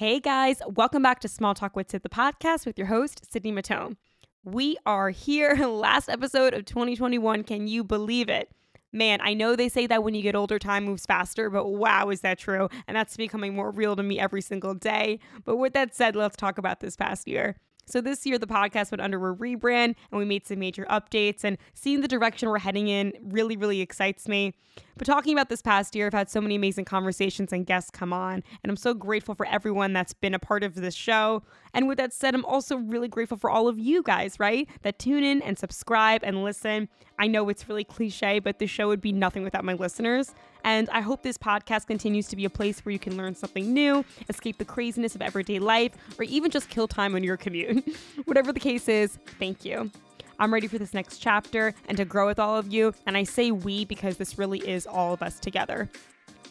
[0.00, 3.52] Hey guys, welcome back to Small Talk with Sid, the podcast with your host, Sydney
[3.52, 3.98] Matone.
[4.42, 7.44] We are here, last episode of 2021.
[7.44, 8.50] Can you believe it?
[8.94, 12.08] Man, I know they say that when you get older, time moves faster, but wow,
[12.08, 12.70] is that true?
[12.88, 15.18] And that's becoming more real to me every single day.
[15.44, 17.56] But with that said, let's talk about this past year.
[17.90, 21.44] So this year, the podcast went under a rebrand and we made some major updates.
[21.44, 24.54] And seeing the direction we're heading in really, really excites me.
[24.96, 28.12] But talking about this past year, I've had so many amazing conversations and guests come
[28.12, 28.34] on.
[28.62, 31.42] And I'm so grateful for everyone that's been a part of this show.
[31.74, 34.68] And with that said, I'm also really grateful for all of you guys, right?
[34.82, 36.88] That tune in and subscribe and listen.
[37.18, 40.34] I know it's really cliche, but the show would be nothing without my listeners.
[40.64, 43.72] And I hope this podcast continues to be a place where you can learn something
[43.72, 47.96] new, escape the craziness of everyday life, or even just kill time on your commute.
[48.24, 49.90] Whatever the case is, thank you.
[50.38, 52.94] I'm ready for this next chapter and to grow with all of you.
[53.06, 55.90] And I say we because this really is all of us together.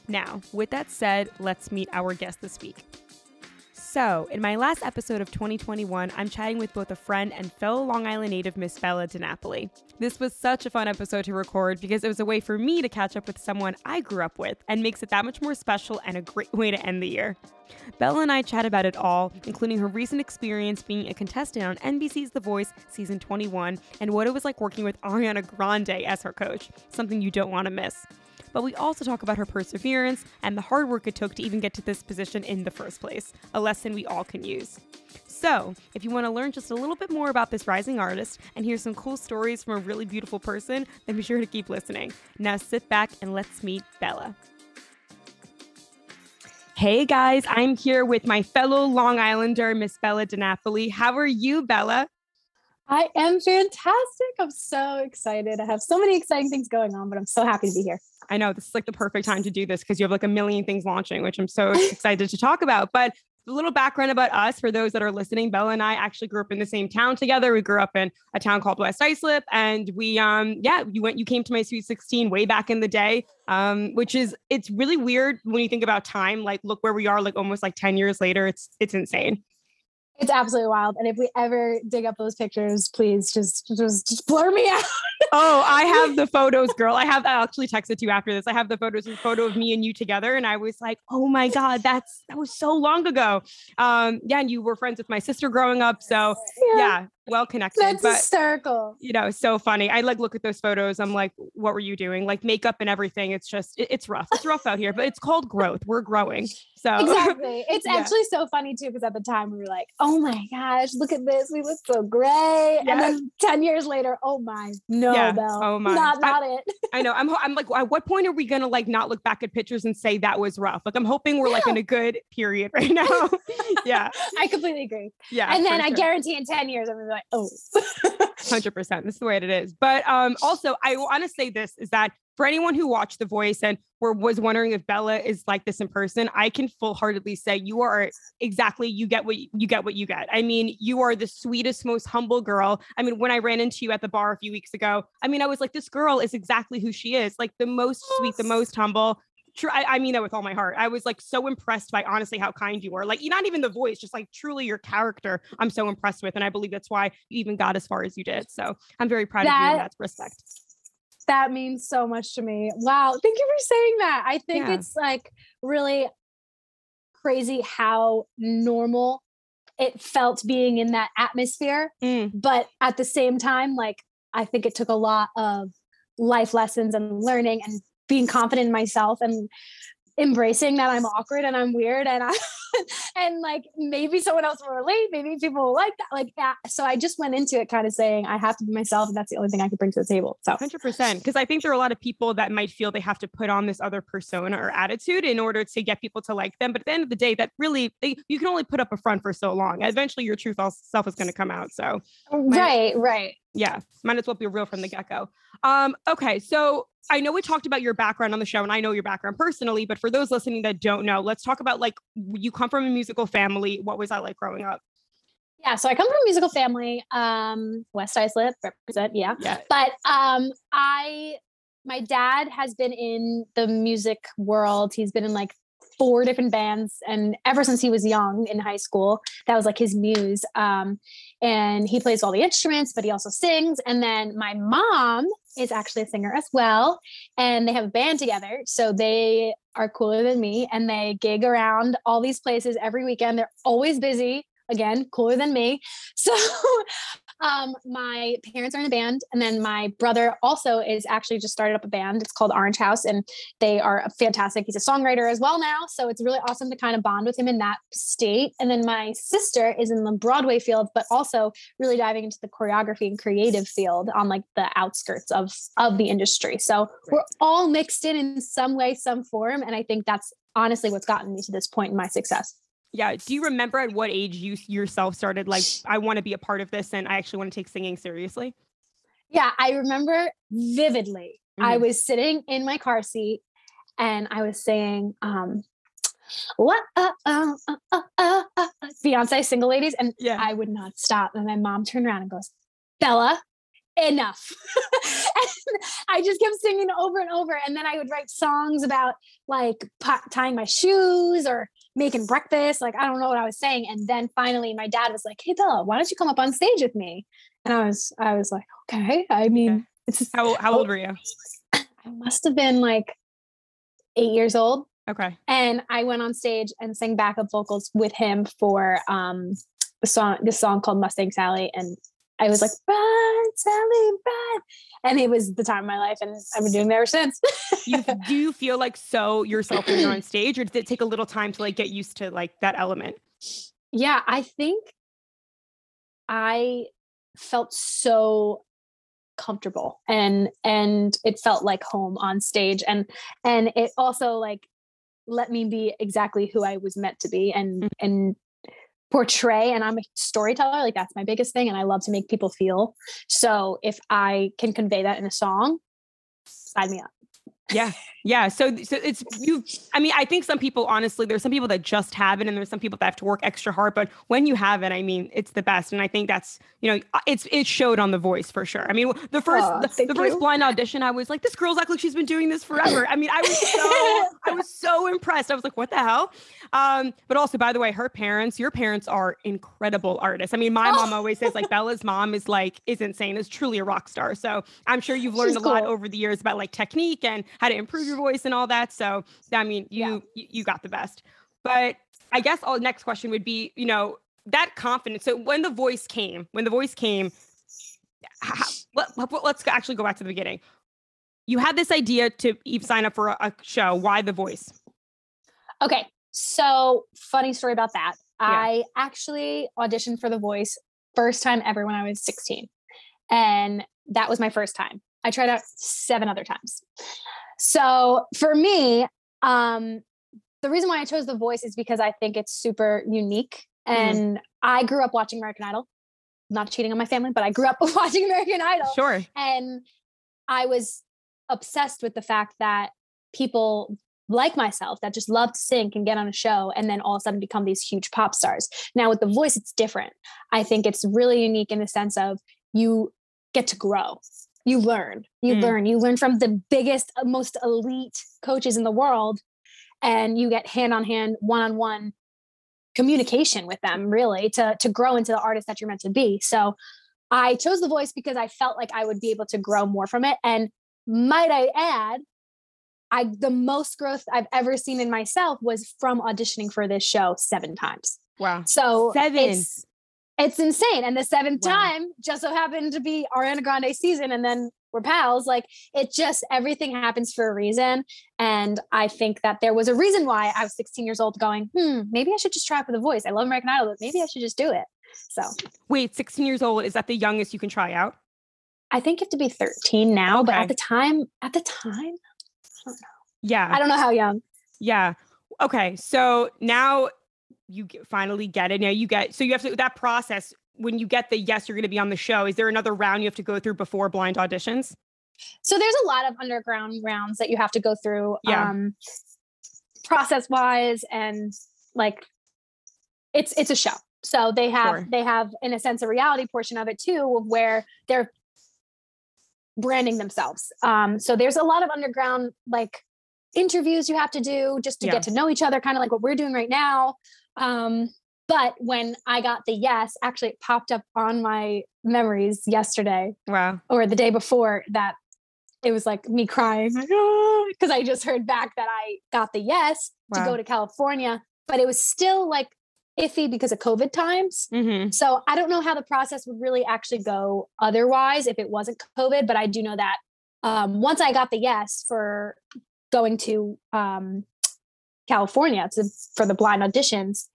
[0.07, 2.83] Now, with that said, let's meet our guest this week.
[3.91, 7.83] So, in my last episode of 2021, I'm chatting with both a friend and fellow
[7.83, 9.71] Long Island native Miss Bella DeNapoli.
[9.97, 12.83] This was such a fun episode to record because it was a way for me
[12.83, 15.55] to catch up with someone I grew up with and makes it that much more
[15.55, 17.35] special and a great way to end the year.
[17.97, 21.77] Bella and I chat about it all, including her recent experience being a contestant on
[21.77, 26.21] NBC's The Voice season 21 and what it was like working with Ariana Grande as
[26.21, 28.05] her coach, something you don't want to miss
[28.53, 31.59] but we also talk about her perseverance and the hard work it took to even
[31.59, 34.79] get to this position in the first place, a lesson we all can use.
[35.27, 38.39] So, if you want to learn just a little bit more about this rising artist
[38.55, 41.69] and hear some cool stories from a really beautiful person, then be sure to keep
[41.69, 42.11] listening.
[42.37, 44.35] Now, sit back and let's meet Bella.
[46.75, 50.89] Hey guys, I'm here with my fellow Long Islander, Miss Bella DeNapoli.
[50.89, 52.07] How are you, Bella?
[52.91, 54.27] I am fantastic.
[54.39, 55.59] I'm so excited.
[55.59, 57.99] I have so many exciting things going on, but I'm so happy to be here.
[58.31, 60.23] I know this is like the perfect time to do this because you have like
[60.23, 62.89] a million things launching, which I'm so excited to talk about.
[62.91, 63.13] But
[63.47, 65.51] a little background about us for those that are listening.
[65.51, 67.53] Bella and I actually grew up in the same town together.
[67.53, 71.17] We grew up in a town called West Islip, and we, um, yeah, you went,
[71.17, 74.69] you came to my Sweet 16 way back in the day, um, which is it's
[74.69, 76.43] really weird when you think about time.
[76.43, 78.47] Like, look where we are, like almost like 10 years later.
[78.47, 79.43] It's it's insane.
[80.19, 80.97] It's absolutely wild.
[80.97, 84.83] And if we ever dig up those pictures, please just just, just blur me out.
[85.31, 86.95] oh, I have the photos, girl.
[86.95, 88.45] I have I actually texted to you after this.
[88.45, 90.35] I have the photos, a photo of me and you together.
[90.35, 93.41] And I was like, oh my God, that's that was so long ago.
[93.77, 96.03] Um, yeah, and you were friends with my sister growing up.
[96.03, 96.35] So
[96.73, 97.81] yeah, yeah well connected.
[97.81, 98.95] That's but, hysterical.
[98.99, 99.89] You know, so funny.
[99.89, 100.99] I like look at those photos.
[100.99, 102.25] I'm like, what were you doing?
[102.25, 103.31] Like makeup and everything.
[103.31, 104.27] It's just, it, it's rough.
[104.33, 105.81] It's rough out here, but it's called growth.
[105.85, 106.47] We're growing.
[106.81, 107.65] So exactly.
[107.69, 107.95] It's yeah.
[107.97, 111.11] actually so funny too, because at the time we were like, oh my gosh, look
[111.11, 111.49] at this.
[111.51, 112.79] We look so great.
[112.87, 115.31] And then 10 years later, oh my, no, yeah.
[115.31, 115.59] Belle.
[115.63, 115.93] Oh my.
[115.93, 116.73] Not, not I, it.
[116.93, 117.13] I know.
[117.13, 119.51] I'm, I'm like, at what point are we going to like not look back at
[119.53, 120.81] pictures and say that was rough?
[120.85, 123.29] Like, I'm hoping we're like in a good period right now.
[123.85, 124.09] yeah.
[124.39, 125.11] I completely agree.
[125.31, 125.53] Yeah.
[125.53, 127.49] And then I guarantee in 10 years, I'm gonna be like, oh.
[128.39, 129.03] 100%.
[129.03, 129.73] This is the way it is.
[129.73, 133.25] But um, also, I want to say this is that for anyone who watched The
[133.25, 136.93] Voice and were, was wondering if Bella is like this in person, I can full
[136.93, 138.09] heartedly say you are
[138.39, 140.29] exactly you get what you get what you get.
[140.31, 142.81] I mean, you are the sweetest, most humble girl.
[142.97, 145.27] I mean, when I ran into you at the bar a few weeks ago, I
[145.27, 148.37] mean, I was like, this girl is exactly who she is, like the most sweet,
[148.37, 149.19] the most humble.
[149.59, 150.75] True, I, I mean that with all my heart.
[150.77, 153.05] I was like so impressed by honestly how kind you were.
[153.05, 155.41] Like, not even the voice, just like truly your character.
[155.59, 158.17] I'm so impressed with, and I believe that's why you even got as far as
[158.17, 158.49] you did.
[158.49, 160.41] So I'm very proud that, of you in that respect
[161.29, 162.71] that means so much to me.
[162.77, 163.13] Wow.
[163.21, 164.23] Thank you for saying that.
[164.25, 164.73] I think yeah.
[164.73, 165.31] it's like
[165.61, 166.09] really
[167.21, 169.21] crazy how normal
[169.77, 171.93] it felt being in that atmosphere.
[172.03, 172.31] Mm.
[172.33, 174.03] But at the same time, like,
[174.33, 175.69] I think it took a lot of
[176.17, 179.49] life lessons and learning and being confident in myself and
[180.19, 182.33] embracing that I'm awkward and I'm weird and I
[183.15, 186.07] and like maybe someone else will relate, maybe people will like that.
[186.11, 186.53] Like yeah.
[186.67, 189.17] So I just went into it kind of saying I have to be myself and
[189.17, 190.37] that's the only thing I can bring to the table.
[190.43, 192.99] So 100% because I think there are a lot of people that might feel they
[192.99, 196.33] have to put on this other persona or attitude in order to get people to
[196.33, 196.73] like them.
[196.73, 198.91] But at the end of the day, that really they, you can only put up
[198.91, 199.81] a front for so long.
[199.81, 201.71] Eventually, your true self is going to come out.
[201.71, 202.01] So
[202.31, 205.29] right, right yeah might as well be real from the get-go.
[205.63, 208.79] Um okay so i know we talked about your background on the show and i
[208.79, 211.95] know your background personally but for those listening that don't know let's talk about like
[212.15, 213.79] you come from a musical family.
[213.83, 214.81] What was that like growing up?
[215.59, 219.57] Yeah so i come from a musical family um west islip represent yeah, yeah.
[219.69, 221.35] but um i
[221.85, 224.93] my dad has been in the music world.
[224.93, 225.53] He's been in like
[225.99, 229.77] four different bands and ever since he was young in high school that was like
[229.77, 230.99] his muse um,
[231.41, 235.27] and he plays all the instruments but he also sings and then my mom
[235.59, 236.99] is actually a singer as well,
[237.37, 238.61] and they have a band together.
[238.65, 243.37] So they are cooler than me and they gig around all these places every weekend.
[243.37, 244.45] They're always busy.
[244.69, 245.81] Again, cooler than me.
[246.15, 246.35] So
[247.41, 251.53] um, my parents are in a band, and then my brother also is actually just
[251.53, 252.21] started up a band.
[252.21, 253.27] It's called Orange House, and
[253.59, 254.65] they are fantastic.
[254.65, 257.37] He's a songwriter as well now, so it's really awesome to kind of bond with
[257.37, 258.53] him in that state.
[258.59, 262.49] And then my sister is in the Broadway field, but also really diving into the
[262.49, 266.57] choreography and creative field on like the outskirts of of the industry.
[266.57, 270.91] So we're all mixed in in some way, some form, and I think that's honestly
[270.91, 272.55] what's gotten me to this point in my success.
[272.91, 273.15] Yeah.
[273.15, 276.37] Do you remember at what age you yourself started like, I want to be a
[276.37, 278.55] part of this and I actually want to take singing seriously?
[279.29, 281.39] Yeah, I remember vividly.
[281.59, 281.69] Mm-hmm.
[281.69, 283.41] I was sitting in my car seat
[283.97, 285.63] and I was saying, um,
[286.57, 288.67] what uh, uh, uh, uh, uh,
[289.03, 290.37] Beyonce single ladies, and yeah.
[290.39, 291.31] I would not stop.
[291.33, 292.51] And my mom turned around and goes,
[292.99, 293.41] Bella,
[293.97, 294.51] enough.
[295.05, 297.59] and I just kept singing over and over.
[297.65, 299.15] And then I would write songs about
[299.47, 299.89] like
[300.31, 302.81] tying my shoes or making breakfast.
[302.81, 303.87] Like, I don't know what I was saying.
[303.89, 306.53] And then finally my dad was like, Hey Bella, why don't you come up on
[306.53, 307.25] stage with me?
[307.65, 309.25] And I was, I was like, okay.
[309.29, 309.83] I mean, okay.
[310.07, 311.13] it's how, how old were you?
[311.73, 313.15] I must have been like
[314.15, 314.85] eight years old.
[315.09, 315.37] Okay.
[315.47, 319.53] And I went on stage and sang backup vocals with him for um
[320.01, 321.71] the song this song called Mustang Sally.
[321.73, 321.97] And
[322.39, 324.61] I was like, run, Sally, run.
[325.03, 326.17] And it was the time of my life.
[326.21, 327.39] And I've been doing it ever since.
[327.85, 331.01] you, do you feel like so yourself when you're on stage or did it take
[331.01, 333.17] a little time to like get used to like that element?
[333.91, 334.83] Yeah, I think
[336.27, 336.85] I
[337.35, 338.63] felt so
[339.37, 343.09] comfortable and and it felt like home on stage and
[343.45, 344.67] and it also like
[345.27, 348.05] let me be exactly who I was meant to be and mm-hmm.
[348.05, 348.35] and
[349.11, 352.27] portray and I'm a storyteller like that's my biggest thing and I love to make
[352.27, 352.95] people feel.
[353.27, 355.79] So if I can convey that in a song
[356.45, 357.11] sign me up
[357.71, 357.91] yeah.
[358.23, 358.47] Yeah.
[358.49, 359.63] So so it's you
[359.93, 362.57] i mean i think some people honestly there's some people that just have it and
[362.57, 365.01] there's some people that have to work extra hard but when you have it i
[365.01, 365.93] mean it's the best.
[365.93, 368.89] And i think that's you know uh, it's it showed on the voice for sure.
[368.89, 371.77] I mean the first oh, the, the first blind audition i was like this girl's
[371.77, 373.07] act like she's been doing this forever.
[373.07, 373.79] I mean i was so
[374.51, 375.51] i was so impressed.
[375.51, 376.31] I was like what the hell?
[376.73, 380.53] Um but also by the way her parents your parents are incredible artists.
[380.53, 380.93] I mean my oh.
[380.93, 384.35] mom always says like bella's mom is like is insane is truly a rock star.
[384.35, 385.71] So i'm sure you've learned she's a cool.
[385.71, 388.67] lot over the years about like technique and how to improve your voice and all
[388.67, 388.91] that.
[388.91, 390.45] So I mean, you yeah.
[390.49, 391.23] you got the best.
[391.63, 391.97] But
[392.31, 395.23] I guess our next question would be, you know, that confidence.
[395.25, 397.31] So when the voice came, when the voice came,
[398.41, 398.65] how,
[398.95, 400.59] let, us actually go back to the beginning.
[401.47, 403.95] You had this idea to sign up for a, a show.
[403.95, 404.71] Why the voice?
[405.81, 408.13] Okay, so funny story about that.
[408.39, 408.47] Yeah.
[408.47, 410.77] I actually auditioned for The Voice
[411.15, 412.67] first time ever when I was 16.
[413.31, 415.01] And that was my first time.
[415.23, 416.81] I tried out seven other times.
[417.59, 419.05] So for me,
[419.41, 420.01] um,
[420.61, 423.65] the reason why I chose The Voice is because I think it's super unique.
[423.87, 424.01] Mm-hmm.
[424.01, 424.41] And mm.
[424.61, 425.87] I grew up watching American Idol.
[426.49, 428.87] Not cheating on my family, but I grew up watching American Idol.
[428.95, 429.21] Sure.
[429.35, 429.85] And
[430.47, 431.03] I was
[431.47, 432.89] obsessed with the fact that
[433.33, 433.97] people
[434.29, 437.15] like myself that just love to sing can get on a show and then all
[437.15, 438.67] of a sudden become these huge pop stars.
[438.95, 440.13] Now with the voice, it's different.
[440.51, 442.39] I think it's really unique in the sense of
[442.73, 443.11] you
[443.53, 444.19] get to grow
[444.65, 445.61] you learn you mm.
[445.61, 449.39] learn you learn from the biggest uh, most elite coaches in the world
[450.01, 452.13] and you get hand on hand one on one
[452.95, 456.39] communication with them really to to grow into the artist that you're meant to be.
[456.43, 456.75] So
[457.31, 460.07] i chose the voice because i felt like i would be able to grow more
[460.07, 460.69] from it and
[461.05, 462.21] might i add
[463.11, 467.35] i the most growth i've ever seen in myself was from auditioning for this show
[467.37, 468.19] seven times.
[468.39, 468.63] Wow.
[468.65, 469.63] So seven
[470.39, 471.03] it's, insane.
[471.03, 471.71] And the seventh wow.
[471.71, 474.31] time just so happened to be Ariana Grande season.
[474.31, 475.45] And then we're pals.
[475.45, 478.03] Like it just, everything happens for a reason.
[478.37, 481.69] And I think that there was a reason why I was 16 years old going,
[481.75, 483.23] hmm, maybe I should just try for the voice.
[483.25, 484.85] I love American Idol, but maybe I should just do it.
[485.29, 485.43] So
[485.89, 488.15] wait, 16 years old, is that the youngest you can try out?
[488.91, 490.47] I think you have to be 13 now, okay.
[490.47, 493.07] but at the time, at the time, I don't know.
[493.41, 493.69] Yeah.
[493.71, 494.41] I don't know how young.
[494.79, 495.13] Yeah.
[495.61, 495.95] Okay.
[495.95, 497.09] So now
[497.69, 498.81] you get, finally get it.
[498.81, 501.75] Now you get so you have to that process when you get the yes, you're
[501.75, 502.45] going to be on the show.
[502.45, 504.93] Is there another round you have to go through before blind auditions?
[505.61, 508.69] So there's a lot of underground rounds that you have to go through, yeah.
[508.69, 508.95] um,
[510.03, 511.53] process wise, and
[511.95, 512.25] like
[513.33, 513.91] it's it's a show.
[514.23, 515.07] So they have sure.
[515.09, 518.31] they have in a sense a reality portion of it too, of where they're
[519.77, 520.73] branding themselves.
[520.83, 523.03] Um, so there's a lot of underground like
[523.55, 525.13] interviews you have to do just to yeah.
[525.13, 527.15] get to know each other, kind of like what we're doing right now.
[527.57, 528.09] Um,
[528.47, 533.35] but when I got the yes, actually it popped up on my memories yesterday.
[533.47, 533.81] Wow.
[533.89, 535.13] Or the day before that
[535.83, 540.11] it was like me crying because I just heard back that I got the yes
[540.29, 540.43] wow.
[540.43, 542.67] to go to California, but it was still like
[543.19, 544.67] iffy because of COVID times.
[544.73, 545.11] Mm-hmm.
[545.11, 549.01] So I don't know how the process would really actually go otherwise if it wasn't
[549.17, 550.17] COVID, but I do know that
[550.63, 552.55] um, once I got the yes for
[553.11, 554.45] going to um,
[555.29, 556.03] California to,
[556.35, 557.47] for the blind auditions,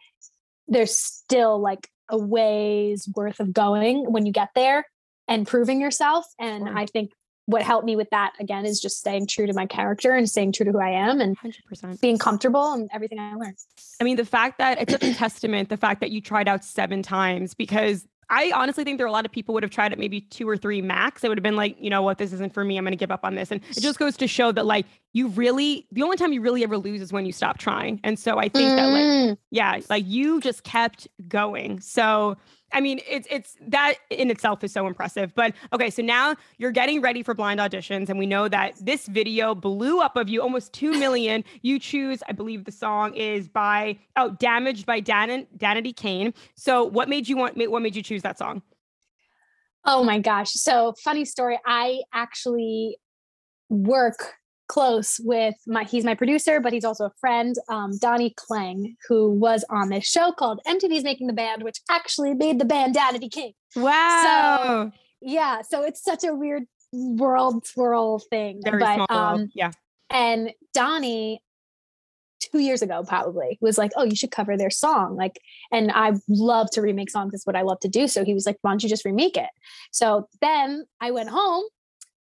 [0.67, 4.87] there's still like a ways worth of going when you get there
[5.29, 6.25] and proving yourself.
[6.39, 6.79] And sure.
[6.79, 7.11] I think
[7.47, 10.53] what helped me with that again is just staying true to my character and staying
[10.53, 12.01] true to who I am and 100%.
[12.01, 13.57] being comfortable and everything I learned.
[14.01, 17.03] I mean, the fact that it's a testament, the fact that you tried out seven
[17.03, 19.99] times because I honestly think there are a lot of people would have tried it
[19.99, 21.25] maybe two or three max.
[21.25, 22.77] It would have been like, you know what, this isn't for me.
[22.77, 23.51] I'm going to give up on this.
[23.51, 26.63] And it just goes to show that like you really, the only time you really
[26.63, 28.01] ever lose is when you stop trying.
[28.05, 28.77] And so I think mm.
[28.77, 29.39] that like, mm.
[29.51, 31.81] yeah, like you just kept going.
[31.81, 32.37] So
[32.75, 35.35] I mean, it's it's that in itself is so impressive.
[35.35, 39.07] But okay, so now you're getting ready for blind auditions, and we know that this
[39.07, 41.45] video blew up of you almost two million.
[41.63, 46.35] You choose, I believe the song is by oh, "Damaged" by Dan Danity Kane.
[46.57, 47.57] So, what made you want?
[47.57, 48.61] What made you choose that song?
[49.85, 50.51] Oh my gosh!
[50.53, 51.59] So funny story.
[51.65, 52.99] I actually
[53.69, 54.35] work
[54.75, 59.31] close with my he's my producer but he's also a friend um, donnie klang who
[59.31, 63.31] was on this show called mtv's making the band which actually made the band Danity
[63.31, 63.53] Kane.
[63.77, 64.91] Wow.
[64.91, 69.71] So yeah so it's such a weird world swirl thing Very but um yeah.
[70.11, 71.41] and donnie
[72.41, 75.39] two years ago probably was like oh you should cover their song like
[75.71, 78.45] and i love to remake songs that's what i love to do so he was
[78.45, 79.51] like why don't you just remake it?
[79.93, 81.63] So then i went home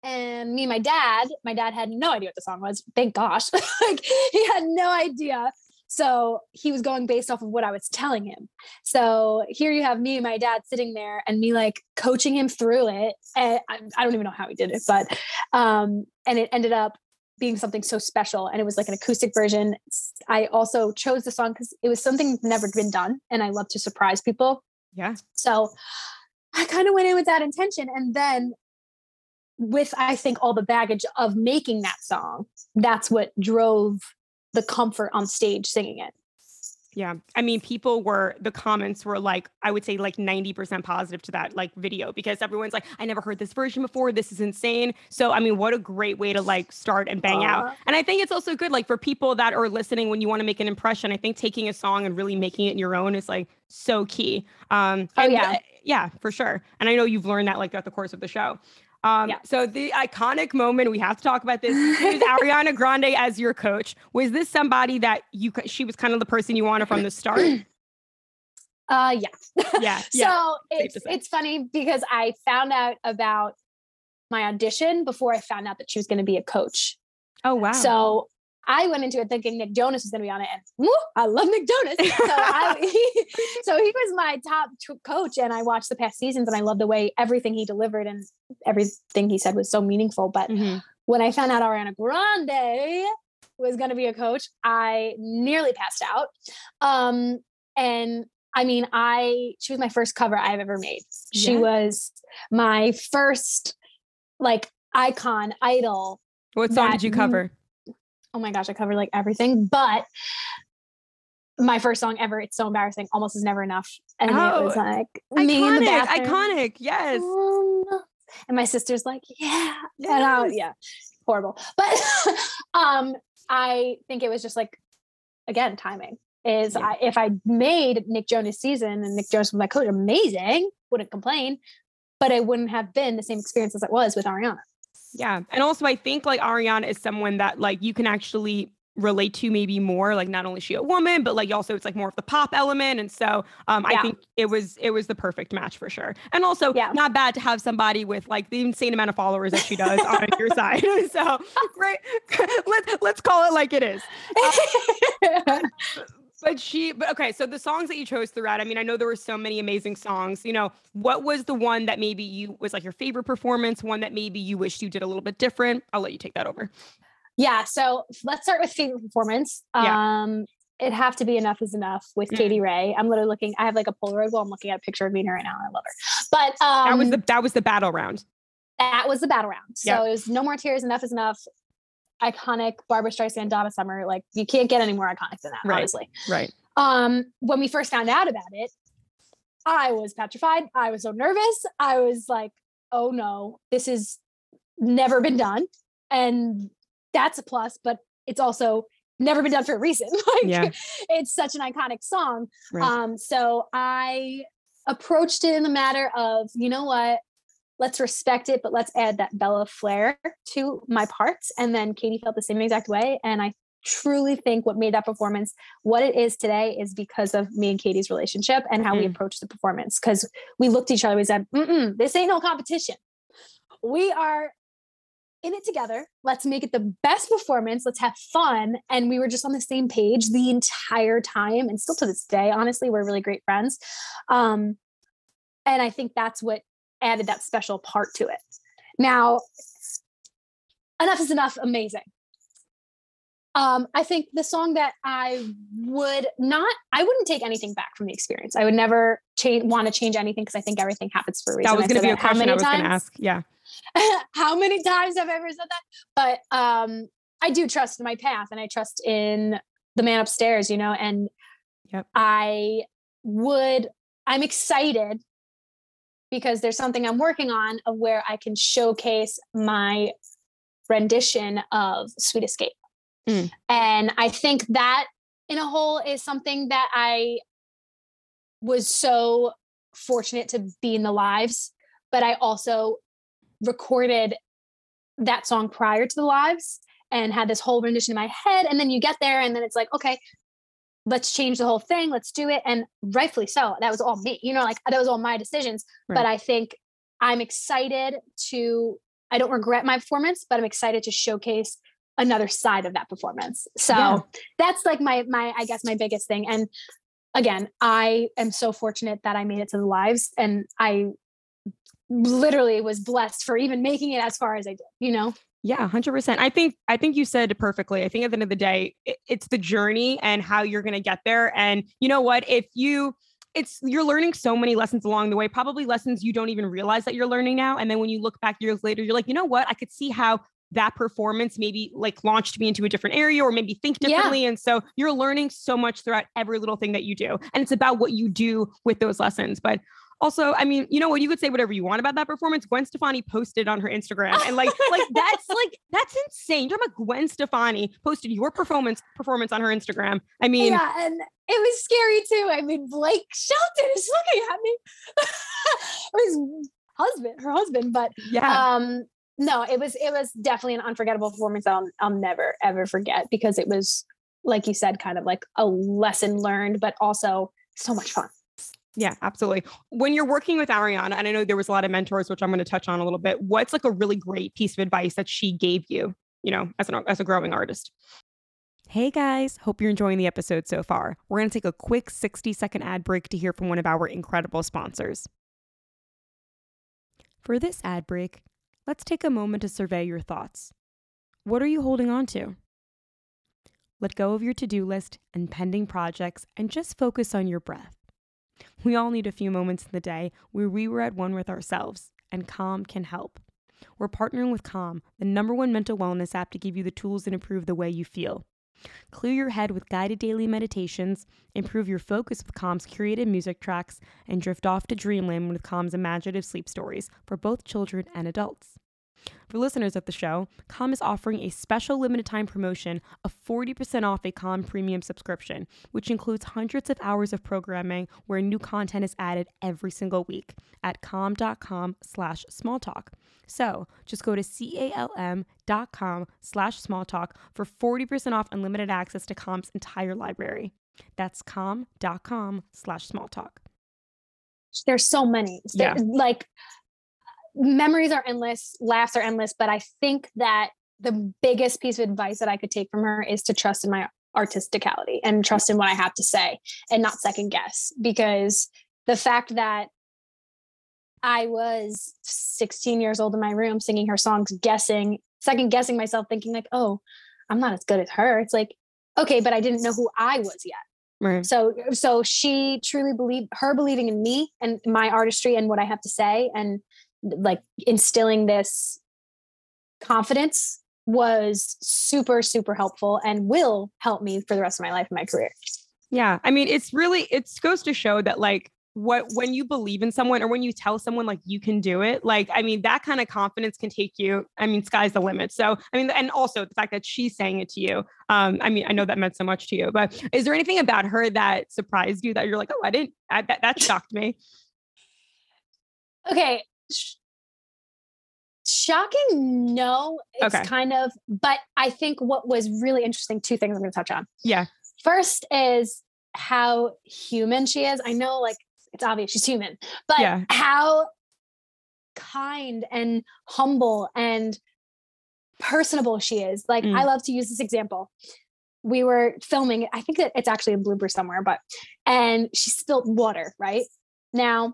[0.03, 3.13] and me and my dad my dad had no idea what the song was thank
[3.13, 5.51] gosh like he had no idea.
[5.91, 8.47] So he was going based off of what i was telling him.
[8.83, 12.47] So here you have me and my dad sitting there and me like coaching him
[12.47, 15.07] through it and i, I don't even know how he did it but
[15.53, 16.97] um and it ended up
[17.39, 19.75] being something so special and it was like an acoustic version.
[20.27, 23.67] I also chose the song because it was something never been done and i love
[23.69, 24.63] to surprise people.
[24.93, 25.15] Yeah.
[25.33, 25.69] So
[26.53, 27.87] I kind of went in with that intention.
[27.93, 28.53] And then
[29.59, 33.99] with I think all the baggage of making that song, that's what drove
[34.53, 36.13] the comfort on stage singing it.
[36.95, 37.15] Yeah.
[37.35, 41.31] I mean, people were, the comments were like, I would say like 90% positive to
[41.31, 44.11] that like video because everyone's like, I never heard this version before.
[44.11, 44.93] This is insane.
[45.09, 47.75] So, I mean, what a great way to like start and bang uh, out.
[47.85, 50.39] And I think it's also good, like for people that are listening when you want
[50.39, 53.13] to make an impression, I think taking a song and really making it your own
[53.13, 54.45] is like so key.
[54.71, 55.59] Um, oh, yeah.
[55.83, 56.63] yeah, for sure.
[56.79, 58.57] And I know you've learned that like throughout the course of the show.
[59.03, 59.37] Um, yeah.
[59.45, 63.53] So the iconic moment we have to talk about this is Ariana Grande as your
[63.53, 63.95] coach.
[64.13, 65.51] Was this somebody that you?
[65.65, 67.41] She was kind of the person you wanted from the start.
[68.89, 69.27] Uh, yeah.
[69.79, 70.01] Yeah.
[70.13, 70.31] yeah.
[70.31, 73.53] so it's it's funny because I found out about
[74.31, 76.97] my audition before I found out that she was going to be a coach.
[77.43, 77.71] Oh wow.
[77.71, 78.29] So
[78.69, 80.89] I went into it thinking Nick Jonas was going to be on it, and woo,
[81.15, 81.95] I love Nick Jonas.
[81.97, 84.69] So, I, he, so he was my top
[85.03, 88.05] coach, and I watched the past seasons, and I love the way everything he delivered
[88.05, 88.23] and
[88.67, 90.29] everything he said was so meaningful.
[90.29, 90.77] But mm-hmm.
[91.05, 93.07] when I found out Ariana Grande
[93.57, 96.27] was going to be a coach, I nearly passed out.
[96.79, 97.39] Um,
[97.75, 101.01] and I mean, I she was my first cover I've ever made.
[101.33, 101.59] She yeah.
[101.59, 102.11] was
[102.51, 103.75] my first
[104.39, 106.19] like icon idol.
[106.53, 107.51] What song did you cover?
[108.33, 110.05] Oh my gosh, I covered like everything, but
[111.57, 113.89] my first song ever, it's so embarrassing, almost is never enough.
[114.19, 116.27] And oh, it was oh, like iconic, me in the bathroom.
[116.27, 117.21] iconic, yes.
[117.21, 117.83] Um,
[118.47, 120.11] and my sister's like, yeah, yes.
[120.11, 120.73] and I, yeah,
[121.25, 121.57] horrible.
[121.75, 121.93] But
[122.73, 123.15] um,
[123.49, 124.79] I think it was just like,
[125.47, 126.85] again, timing is yeah.
[126.85, 131.11] I, if I made Nick Jonas season and Nick Jonas was my coach, amazing, wouldn't
[131.11, 131.59] complain,
[132.19, 134.59] but it wouldn't have been the same experience as it was with Ariana.
[135.13, 135.41] Yeah.
[135.51, 139.49] And also I think like Ariana is someone that like you can actually relate to
[139.49, 142.15] maybe more like not only she a woman but like also it's like more of
[142.15, 143.97] the pop element and so um yeah.
[143.97, 146.91] i think it was it was the perfect match for sure and also yeah.
[146.93, 149.99] not bad to have somebody with like the insane amount of followers that she does
[150.01, 151.39] on your side so
[151.75, 151.99] great
[152.67, 154.01] let's let's call it like it is
[155.47, 155.61] um,
[156.41, 158.97] but she, but okay, so the songs that you chose throughout, I mean, I know
[158.97, 160.45] there were so many amazing songs.
[160.45, 163.99] You know, what was the one that maybe you was like your favorite performance, one
[164.01, 165.83] that maybe you wished you did a little bit different?
[165.93, 166.69] I'll let you take that over.
[167.37, 167.63] Yeah.
[167.63, 169.63] So let's start with favorite performance.
[169.75, 170.23] Yeah.
[170.23, 170.45] Um,
[170.79, 172.37] it'd have to be enough is enough with mm.
[172.37, 172.95] Katie Rae.
[172.97, 175.13] I'm literally looking, I have like a Polaroid while I'm looking at a picture of
[175.13, 175.55] me and right now.
[175.57, 175.93] And I love her.
[176.31, 178.23] But um, that was the that was the battle round.
[178.77, 179.75] That was the battle round.
[179.77, 180.05] So yep.
[180.05, 181.39] it was no more tears, enough is enough
[182.21, 184.05] iconic Barbra Streisand, Donna Summer.
[184.05, 185.79] Like you can't get any more iconic than that, right.
[185.79, 186.09] honestly.
[186.29, 186.51] Right.
[186.75, 188.71] Um, when we first found out about it,
[189.65, 190.63] I was petrified.
[190.73, 191.65] I was so nervous.
[191.79, 192.51] I was like,
[192.91, 194.17] oh no, this is
[194.77, 195.65] never been done.
[196.09, 196.69] And
[197.13, 198.85] that's a plus, but it's also
[199.19, 200.07] never been done for a reason.
[200.33, 200.69] like yeah.
[201.09, 202.47] it's such an iconic song.
[202.71, 202.83] Right.
[202.83, 204.43] Um, so I
[204.87, 207.19] approached it in the matter of, you know what,
[207.79, 210.19] let's respect it, but let's add that Bella flair
[210.49, 211.51] to my parts.
[211.57, 213.19] And then Katie felt the same exact way.
[213.23, 213.53] And I
[213.85, 217.79] truly think what made that performance what it is today is because of me and
[217.79, 218.99] Katie's relationship and how mm.
[218.99, 219.99] we approached the performance.
[219.99, 222.95] Because we looked at each other, we said, "This ain't no competition.
[223.81, 224.51] We are
[225.41, 226.05] in it together.
[226.25, 227.83] Let's make it the best performance.
[227.85, 231.79] Let's have fun." And we were just on the same page the entire time, and
[231.79, 233.79] still to this day, honestly, we're really great friends.
[234.27, 234.77] Um,
[235.65, 236.61] and I think that's what
[237.01, 238.39] added that special part to it.
[238.97, 239.41] Now,
[241.01, 241.57] enough is enough.
[241.61, 242.01] Amazing
[243.55, 245.45] um, I think the song that I
[245.79, 248.55] would not, I wouldn't take anything back from the experience.
[248.55, 251.57] I would never change, want to change anything because I think everything happens for a
[251.57, 251.71] reason.
[251.71, 253.11] That was going to be a question I was going to ask.
[253.17, 253.41] Yeah.
[254.33, 255.81] how many times have I ever said that?
[256.15, 257.07] But um,
[257.41, 259.59] I do trust in my path and I trust in
[259.95, 261.29] the man upstairs, you know, and
[261.91, 262.07] yep.
[262.13, 262.83] I
[263.23, 263.89] would,
[264.27, 265.21] I'm excited
[266.31, 270.11] because there's something I'm working on of where I can showcase my
[270.89, 272.73] rendition of Sweet Escape.
[273.27, 273.51] Mm.
[273.67, 275.05] And I think that
[275.47, 277.39] in a whole is something that I
[278.61, 279.53] was so
[279.93, 281.71] fortunate to be in the lives,
[282.11, 282.97] but I also
[283.61, 284.35] recorded
[285.17, 286.79] that song prior to the lives
[287.11, 288.67] and had this whole rendition in my head.
[288.69, 290.19] And then you get there and then it's like, okay,
[291.05, 292.09] let's change the whole thing.
[292.09, 292.61] Let's do it.
[292.65, 293.75] And rightfully so.
[293.79, 295.85] That was all me, you know, like that was all my decisions.
[296.07, 296.17] Right.
[296.17, 296.75] But I think
[297.21, 298.15] I'm excited
[298.49, 298.97] to,
[299.31, 301.77] I don't regret my performance, but I'm excited to showcase
[302.17, 303.67] another side of that performance.
[303.77, 304.19] So yeah.
[304.57, 306.47] that's like my my I guess my biggest thing.
[306.49, 306.67] And
[307.33, 311.07] again, I am so fortunate that I made it to the lives and I
[312.09, 315.33] literally was blessed for even making it as far as I did, you know?
[315.61, 316.37] Yeah, 100%.
[316.37, 318.03] I think I think you said it perfectly.
[318.03, 320.81] I think at the end of the day, it, it's the journey and how you're
[320.81, 323.13] going to get there and you know what, if you
[323.55, 327.05] it's you're learning so many lessons along the way, probably lessons you don't even realize
[327.05, 327.77] that you're learning now.
[327.77, 329.67] And then when you look back years later, you're like, you know what?
[329.67, 330.39] I could see how
[330.71, 334.43] that performance maybe like launched me into a different area or maybe think differently.
[334.43, 334.49] Yeah.
[334.49, 337.39] And so you're learning so much throughout every little thing that you do.
[337.53, 339.59] And it's about what you do with those lessons.
[339.59, 339.79] But
[340.21, 341.21] also, I mean, you know what?
[341.21, 342.65] You could say whatever you want about that performance.
[342.65, 346.69] Gwen Stefani posted on her Instagram, and like, like that's like that's insane.
[346.69, 350.19] You're about Gwen Stefani posted your performance performance on her Instagram.
[350.41, 352.49] I mean, yeah, and it was scary too.
[352.51, 354.77] I mean, Blake Shelton is looking at me.
[356.25, 359.05] his husband, her husband, but yeah, um,
[359.37, 363.27] no, it was it was definitely an unforgettable performance that I'll I'll never ever forget
[363.31, 364.05] because it was
[364.43, 368.29] like you said, kind of like a lesson learned, but also so much fun.
[368.99, 369.63] Yeah, absolutely.
[369.91, 372.43] When you're working with Ariana, and I know there was a lot of mentors, which
[372.43, 373.41] I'm going to touch on a little bit.
[373.41, 376.89] What's like a really great piece of advice that she gave you, you know, as
[376.89, 377.91] an as a growing artist?
[378.89, 381.15] Hey guys, hope you're enjoying the episode so far.
[381.29, 383.85] We're going to take a quick 60 second ad break to hear from one of
[383.85, 385.25] our incredible sponsors.
[387.39, 388.41] For this ad break,
[388.85, 390.73] let's take a moment to survey your thoughts.
[391.45, 392.57] What are you holding on to?
[394.01, 397.61] Let go of your to do list and pending projects and just focus on your
[397.61, 397.98] breath.
[398.83, 401.49] We all need a few moments in the day where we were at one with
[401.49, 403.39] ourselves, and Calm can help.
[403.97, 407.25] We're partnering with Calm, the number one mental wellness app, to give you the tools
[407.25, 408.45] and improve the way you feel.
[409.11, 413.99] Clear your head with guided daily meditations, improve your focus with Calm's curated music tracks,
[414.27, 418.79] and drift off to dreamland with Calm's imaginative sleep stories for both children and adults.
[419.47, 424.03] For listeners of the show, Calm is offering a special limited time promotion of 40%
[424.03, 429.03] off a Calm premium subscription, which includes hundreds of hours of programming where new content
[429.03, 430.53] is added every single week
[430.83, 433.07] at calm.com slash smalltalk.
[433.47, 440.15] So just go to calm.com slash smalltalk for 40% off unlimited access to Calm's entire
[440.15, 440.71] library.
[441.15, 443.49] That's calm.com slash smalltalk.
[444.85, 445.61] There's so many.
[445.73, 445.95] Yeah.
[445.97, 446.47] Like
[447.59, 450.69] memories are endless, laughs are endless, but I think that
[450.99, 453.91] the biggest piece of advice that I could take from her is to trust in
[453.91, 456.59] my artisticality and trust in what I have to say
[456.91, 458.69] and not second guess because
[459.07, 459.87] the fact that
[461.23, 466.27] I was 16 years old in my room singing her songs, guessing, second guessing myself,
[466.29, 467.01] thinking like, oh,
[467.49, 468.39] I'm not as good as her.
[468.39, 468.75] It's like,
[469.17, 470.77] okay, but I didn't know who I was yet.
[471.21, 471.45] Right.
[471.45, 475.83] So, so she truly believed her believing in me and my artistry and what I
[475.83, 476.79] have to say, and
[477.23, 478.99] like instilling this
[480.01, 485.07] confidence was super super helpful and will help me for the rest of my life
[485.09, 485.51] and my career
[486.11, 490.01] yeah i mean it's really it goes to show that like what when you believe
[490.01, 492.81] in someone or when you tell someone like you can do it, like I mean
[492.81, 494.45] that kind of confidence can take you.
[494.57, 495.51] I mean, sky's the limit.
[495.51, 498.03] So I mean, and also the fact that she's saying it to you.
[498.29, 500.79] Um, I mean, I know that meant so much to you, but is there anything
[500.79, 504.11] about her that surprised you that you're like, oh, I didn't, I, that that shocked
[504.11, 504.37] me.
[506.29, 506.63] Okay.
[508.65, 510.19] Shocking, no.
[510.35, 510.63] It's okay.
[510.63, 514.11] kind of, but I think what was really interesting, two things I'm going to touch
[514.11, 514.27] on.
[514.43, 514.65] Yeah.
[515.03, 516.03] First is
[516.35, 517.99] how human she is.
[518.05, 518.57] I know, like,
[518.93, 520.43] it's obvious she's human, but yeah.
[520.49, 521.07] how
[522.15, 524.59] kind and humble and
[525.59, 526.65] personable she is.
[526.67, 526.97] Like, mm.
[526.97, 528.11] I love to use this example.
[528.83, 531.59] We were filming, I think that it's actually a blooper somewhere, but,
[532.05, 533.83] and she spilled water, right?
[534.33, 534.73] Now,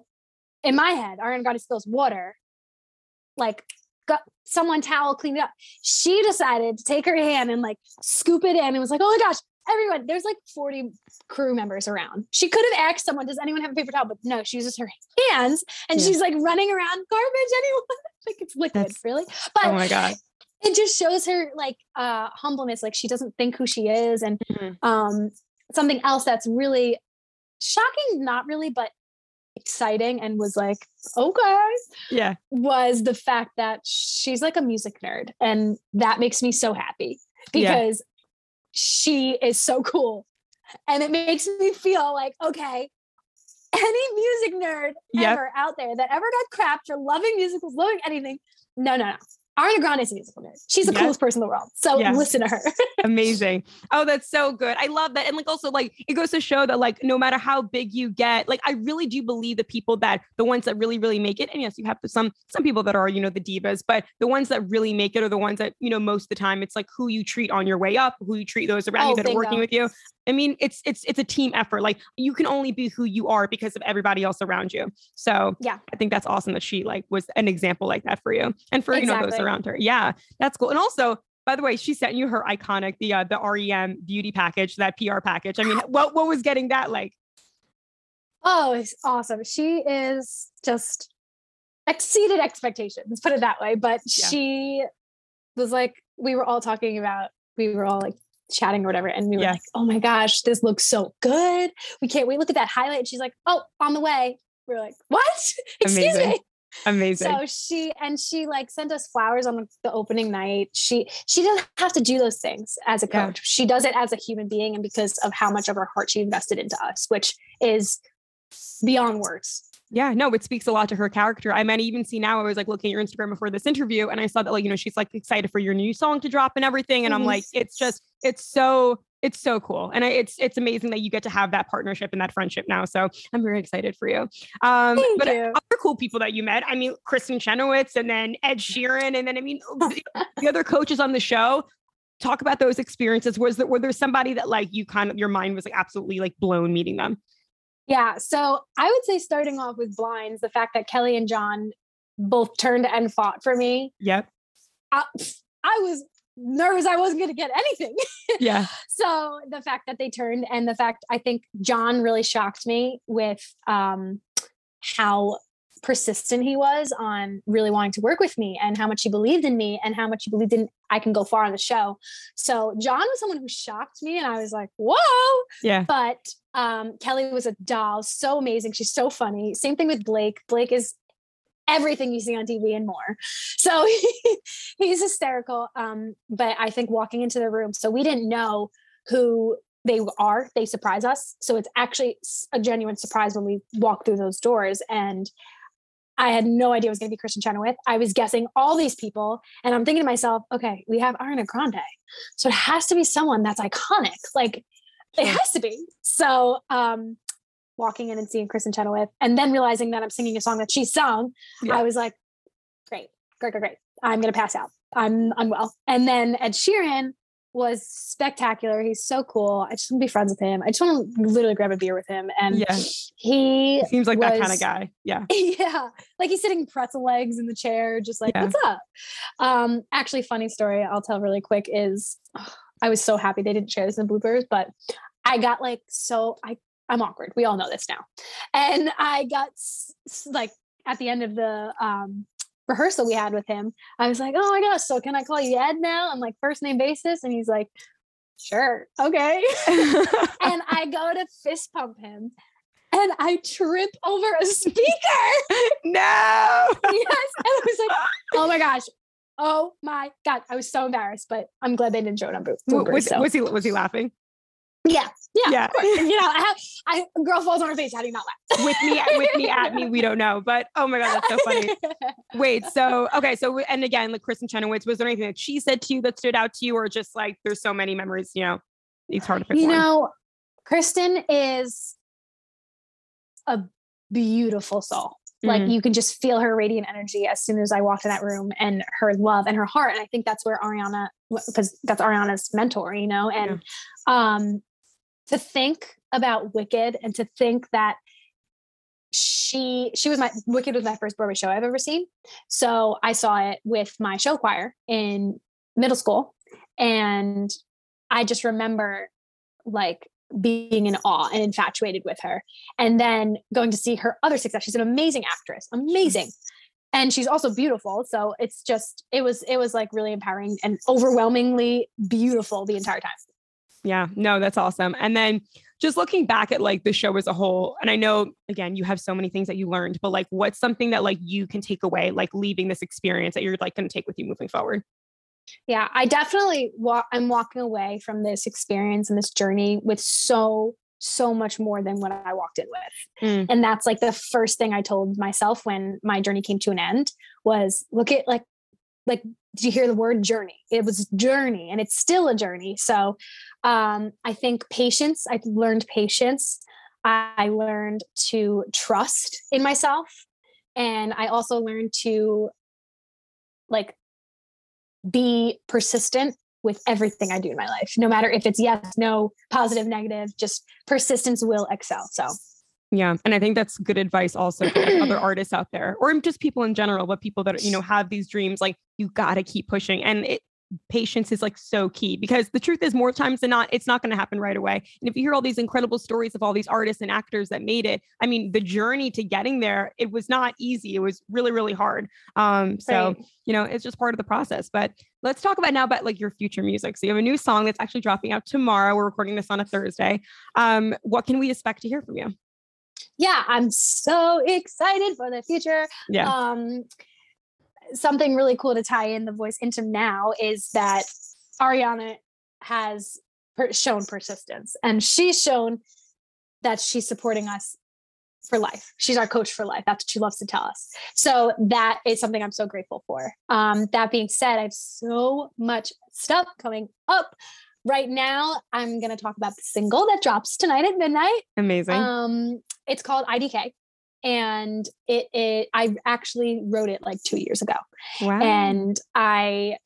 [0.65, 2.35] in my head, Ariana Grande spills water,
[3.37, 3.63] like
[4.07, 5.51] got someone towel cleaned it up.
[5.81, 9.17] She decided to take her hand and like scoop it in and was like, oh
[9.19, 9.37] my gosh,
[9.69, 10.91] everyone, there's like 40
[11.27, 12.25] crew members around.
[12.31, 14.05] She could have asked someone, does anyone have a paper towel?
[14.07, 14.89] But no, she uses her
[15.31, 16.07] hands and yeah.
[16.07, 17.81] she's like running around garbage anyone.
[18.27, 19.23] like it's liquid, That's, really.
[19.53, 20.15] But oh my God.
[20.61, 24.23] It just shows her like uh humbleness, like she doesn't think who she is.
[24.23, 24.87] And mm-hmm.
[24.87, 25.31] um
[25.73, 26.97] something else that's really
[27.59, 28.91] shocking, not really, but
[29.55, 30.77] exciting and was like,
[31.17, 31.69] okay.
[32.11, 32.35] Yeah.
[32.51, 35.29] Was the fact that she's like a music nerd.
[35.41, 37.19] And that makes me so happy
[37.51, 38.21] because yeah.
[38.71, 40.25] she is so cool.
[40.87, 42.89] And it makes me feel like, okay,
[43.73, 45.33] any music nerd yep.
[45.33, 48.39] ever out there that ever got crapped for loving musicals, loving anything,
[48.77, 49.15] no, no, no.
[49.57, 50.59] Ariana Grande is a musical nerd.
[50.67, 51.01] She's the yes.
[51.01, 51.69] coolest person in the world.
[51.75, 52.15] So yes.
[52.17, 52.61] listen to her.
[53.05, 53.63] Amazing.
[53.91, 54.75] Oh, that's so good.
[54.77, 55.27] I love that.
[55.27, 58.09] And like also like it goes to show that like no matter how big you
[58.09, 61.39] get, like I really do believe the people that the ones that really, really make
[61.39, 61.49] it.
[61.53, 64.27] And yes, you have some some people that are, you know, the divas, but the
[64.27, 66.61] ones that really make it are the ones that, you know, most of the time
[66.61, 69.09] it's like who you treat on your way up, who you treat those around oh,
[69.11, 69.39] you that bingo.
[69.39, 69.89] are working with you.
[70.27, 71.81] I mean, it's it's it's a team effort.
[71.81, 74.91] Like you can only be who you are because of everybody else around you.
[75.13, 78.33] So yeah, I think that's awesome that she like was an example like that for
[78.33, 79.01] you and for exactly.
[79.01, 79.75] you know those around her.
[79.77, 80.69] Yeah, that's cool.
[80.69, 84.31] And also, by the way, she sent you her iconic the uh, the REM beauty
[84.31, 85.59] package, that PR package.
[85.59, 87.13] I mean, what what was getting that like?
[88.43, 89.43] Oh, it's awesome.
[89.43, 91.11] She is just
[91.87, 93.75] exceeded expectations, put it that way.
[93.75, 94.27] But yeah.
[94.27, 94.85] she
[95.55, 98.15] was like, we were all talking about, we were all like
[98.51, 99.07] chatting or whatever.
[99.07, 99.51] And we were yeah.
[99.53, 101.71] like, oh my gosh, this looks so good.
[102.01, 102.39] We can't wait.
[102.39, 102.99] Look at that highlight.
[102.99, 104.37] And she's like, oh, on the way.
[104.67, 105.23] We are like, what?
[105.81, 106.29] Excuse Amazing.
[106.29, 106.39] me.
[106.85, 107.31] Amazing.
[107.31, 110.69] So she and she like sent us flowers on the opening night.
[110.73, 113.39] She she doesn't have to do those things as a coach.
[113.39, 113.43] Yeah.
[113.43, 116.09] She does it as a human being and because of how much of her heart
[116.09, 117.99] she invested into us, which is
[118.83, 119.63] beyond words.
[119.91, 121.53] Yeah, no, it speaks a lot to her character.
[121.53, 123.65] I mean, I even see now, I was like looking at your Instagram before this
[123.65, 126.19] interview and I saw that, like, you know, she's like excited for your new song
[126.21, 127.05] to drop and everything.
[127.05, 127.21] And mm-hmm.
[127.21, 129.89] I'm like, it's just, it's so, it's so cool.
[129.91, 132.65] And I, it's, it's amazing that you get to have that partnership and that friendship
[132.69, 132.85] now.
[132.85, 134.29] So I'm very excited for you.
[134.61, 135.45] Um, Thank but you.
[135.45, 139.15] other cool people that you met, I mean, Kristin Chenoweth and then Ed Sheeran.
[139.15, 139.59] And then, I mean,
[140.37, 141.63] the other coaches on the show,
[142.19, 143.39] talk about those experiences.
[143.39, 146.19] Was there, were there somebody that like you kind of, your mind was like absolutely
[146.19, 147.19] like blown meeting them?
[147.87, 148.19] Yeah.
[148.19, 151.71] So I would say starting off with blinds, the fact that Kelly and John
[152.19, 153.91] both turned and fought for me.
[153.99, 154.29] Yep.
[154.91, 155.03] I,
[155.63, 156.03] I was
[156.37, 157.95] nervous I wasn't going to get anything.
[158.39, 158.65] Yeah.
[158.89, 162.99] so the fact that they turned and the fact I think John really shocked me
[163.07, 164.19] with um,
[164.81, 165.37] how
[165.85, 169.45] persistent he was on really wanting to work with me and how much he believed
[169.45, 171.97] in me and how much he believed in I can go far on the show.
[172.35, 174.95] So John was someone who shocked me and I was like, whoa.
[175.63, 175.83] Yeah.
[175.83, 178.71] But um, Kelly was a doll, so amazing.
[178.71, 179.53] She's so funny.
[179.53, 180.39] Same thing with Blake.
[180.47, 180.95] Blake is
[181.67, 183.17] everything you see on TV and more.
[183.57, 184.37] So he,
[184.77, 185.67] he's hysterical.
[185.75, 188.69] Um, but I think walking into the room, so we didn't know
[189.07, 190.49] who they are.
[190.55, 191.35] They surprise us.
[191.41, 192.17] So it's actually
[192.51, 194.81] a genuine surprise when we walk through those doors.
[194.89, 195.29] And
[196.17, 197.75] I had no idea it was going to be Kristin Chenoweth.
[197.87, 201.45] I was guessing all these people, and I'm thinking to myself, okay, we have Ariana
[201.45, 201.81] Grande,
[202.37, 204.13] so it has to be someone that's iconic.
[204.33, 204.63] Like
[205.17, 205.85] it has to be.
[206.01, 207.17] So um,
[207.77, 210.71] walking in and seeing Kristin Chenoweth, and then realizing that I'm singing a song that
[210.71, 211.77] she sung, yeah.
[211.77, 212.13] I was like,
[212.89, 213.09] great,
[213.39, 213.77] great, great, great.
[214.03, 214.71] I'm gonna pass out.
[214.95, 215.73] I'm unwell.
[215.87, 217.13] And then Ed Sheeran
[217.55, 218.81] was spectacular.
[218.81, 219.65] He's so cool.
[219.69, 220.61] I just want to be friends with him.
[220.61, 222.29] I just want to literally grab a beer with him.
[222.39, 222.75] And yeah.
[223.15, 224.91] he, he seems like was, that kind of guy.
[225.03, 225.25] Yeah.
[225.31, 225.89] Yeah.
[226.19, 228.43] Like he's sitting pretzel legs in the chair, just like, yeah.
[228.43, 228.79] what's up?
[229.39, 233.53] Um, actually, funny story I'll tell really quick is oh, I was so happy they
[233.53, 234.67] didn't share this in the bloopers, but
[235.23, 236.57] I got like so I
[236.89, 237.33] I'm awkward.
[237.35, 238.05] We all know this now.
[238.53, 239.49] And I got
[240.27, 240.51] like
[240.85, 242.25] at the end of the um
[242.67, 245.41] rehearsal we had with him, I was like, "Oh my gosh, so can I call
[245.41, 247.69] you Ed now?" I'm like first name basis and he's like,
[248.37, 248.87] "Sure.
[248.99, 252.31] Okay." and I go to fist pump him.
[252.93, 254.79] and I trip over a speaker.
[255.83, 255.91] no.
[255.91, 256.71] yes.
[256.83, 257.97] And I was like,
[258.35, 258.83] oh my gosh.
[259.37, 260.43] Oh my God.
[260.49, 262.59] I was so embarrassed, but I'm glad they didn't show it on Booth.
[262.67, 263.19] Was, so.
[263.19, 264.11] was he was he laughing?
[264.87, 265.67] Yeah, yeah, yeah.
[265.83, 267.93] you know, I have, I girl falls on her face.
[267.93, 268.65] How do you not laugh?
[268.65, 270.41] with me, with me, at me, we don't know.
[270.45, 271.69] But oh my god, that's so funny.
[272.35, 275.81] Wait, so okay, so and again, like Kristin Chenoweth, was there anything that she said
[275.83, 278.31] to you that stood out to you, or just like there's so many memories?
[278.33, 278.59] You know,
[279.09, 279.57] it's hard to pick.
[279.57, 279.77] You one.
[279.77, 280.09] know,
[280.65, 281.95] Kristen is
[283.47, 283.61] a
[284.11, 285.17] beautiful soul.
[285.43, 285.47] Mm-hmm.
[285.47, 288.23] Like you can just feel her radiant energy as soon as I walked in that
[288.23, 289.91] room, and her love and her heart.
[289.91, 293.61] And I think that's where Ariana, because that's Ariana's mentor, you know, and
[294.07, 294.35] yeah.
[294.37, 294.61] um
[295.27, 297.95] to think about Wicked and to think that
[299.11, 302.05] she she was my Wicked was my first Broadway show I've ever seen.
[302.47, 305.39] So I saw it with my show choir in
[305.75, 306.35] middle school
[306.77, 307.49] and
[308.11, 309.09] I just remember
[309.65, 310.09] like
[310.39, 312.43] being in awe and infatuated with her.
[312.77, 314.63] And then going to see her other success.
[314.63, 316.29] She's an amazing actress, amazing.
[316.93, 318.05] And she's also beautiful.
[318.07, 322.99] So it's just, it was, it was like really empowering and overwhelmingly beautiful the entire
[322.99, 323.11] time.
[323.85, 324.95] Yeah, no, that's awesome.
[324.99, 325.41] And then
[325.79, 328.83] just looking back at like the show as a whole, and I know again, you
[328.83, 331.61] have so many things that you learned, but like what's something that like you can
[331.61, 334.47] take away, like leaving this experience that you're like going to take with you moving
[334.47, 334.83] forward?
[335.67, 340.73] Yeah, I definitely walk I'm walking away from this experience and this journey with so
[340.97, 343.29] so much more than what I walked in with.
[343.29, 343.45] Mm.
[343.49, 346.79] And that's like the first thing I told myself when my journey came to an
[346.79, 347.11] end
[347.43, 348.43] was look at like
[349.05, 349.21] like
[349.55, 350.59] did you hear the word journey?
[350.69, 352.75] It was journey and it's still a journey.
[352.77, 353.17] So
[353.63, 356.59] um, i think patience i learned patience.
[357.07, 360.07] I learned to trust in myself
[360.75, 362.49] and i also learned to
[363.69, 363.95] like
[365.09, 367.93] be persistent with everything i do in my life.
[367.97, 372.09] No matter if it's yes no positive negative just persistence will excel.
[372.11, 372.27] So
[372.91, 373.15] yeah.
[373.25, 376.39] And I think that's good advice also for like other artists out there or just
[376.39, 379.43] people in general, but people that, you know, have these dreams, like you got to
[379.43, 380.03] keep pushing.
[380.03, 380.41] And it,
[380.89, 384.01] patience is like so key because the truth is more times than not it's not
[384.01, 386.53] going to happen right away and if you hear all these incredible stories of all
[386.53, 390.11] these artists and actors that made it i mean the journey to getting there it
[390.11, 393.25] was not easy it was really really hard um so right.
[393.45, 396.19] you know it's just part of the process but let's talk about now about like
[396.19, 399.05] your future music so you have a new song that's actually dropping out tomorrow we're
[399.05, 400.19] recording this on a thursday
[400.55, 402.33] um what can we expect to hear from you
[403.17, 405.87] yeah, I'm so excited for the future.
[406.09, 406.29] Yeah.
[406.29, 406.83] Um,
[407.93, 411.03] something really cool to tie in the voice into now is that
[411.61, 412.15] Ariana
[412.61, 413.19] has
[413.55, 415.79] per- shown persistence and she's shown
[416.63, 417.77] that she's supporting us
[418.49, 418.93] for life.
[418.97, 419.83] She's our coach for life.
[419.85, 420.91] That's what she loves to tell us.
[421.15, 423.33] So that is something I'm so grateful for.
[423.49, 427.35] Um, that being said, I have so much stuff coming up
[427.85, 431.41] right now i'm going to talk about the single that drops tonight at midnight.
[431.55, 431.93] Amazing.
[431.93, 433.71] Um it's called idk
[434.23, 437.75] and it, it i actually wrote it like two years ago.
[438.21, 438.41] Wow.
[438.41, 439.77] and i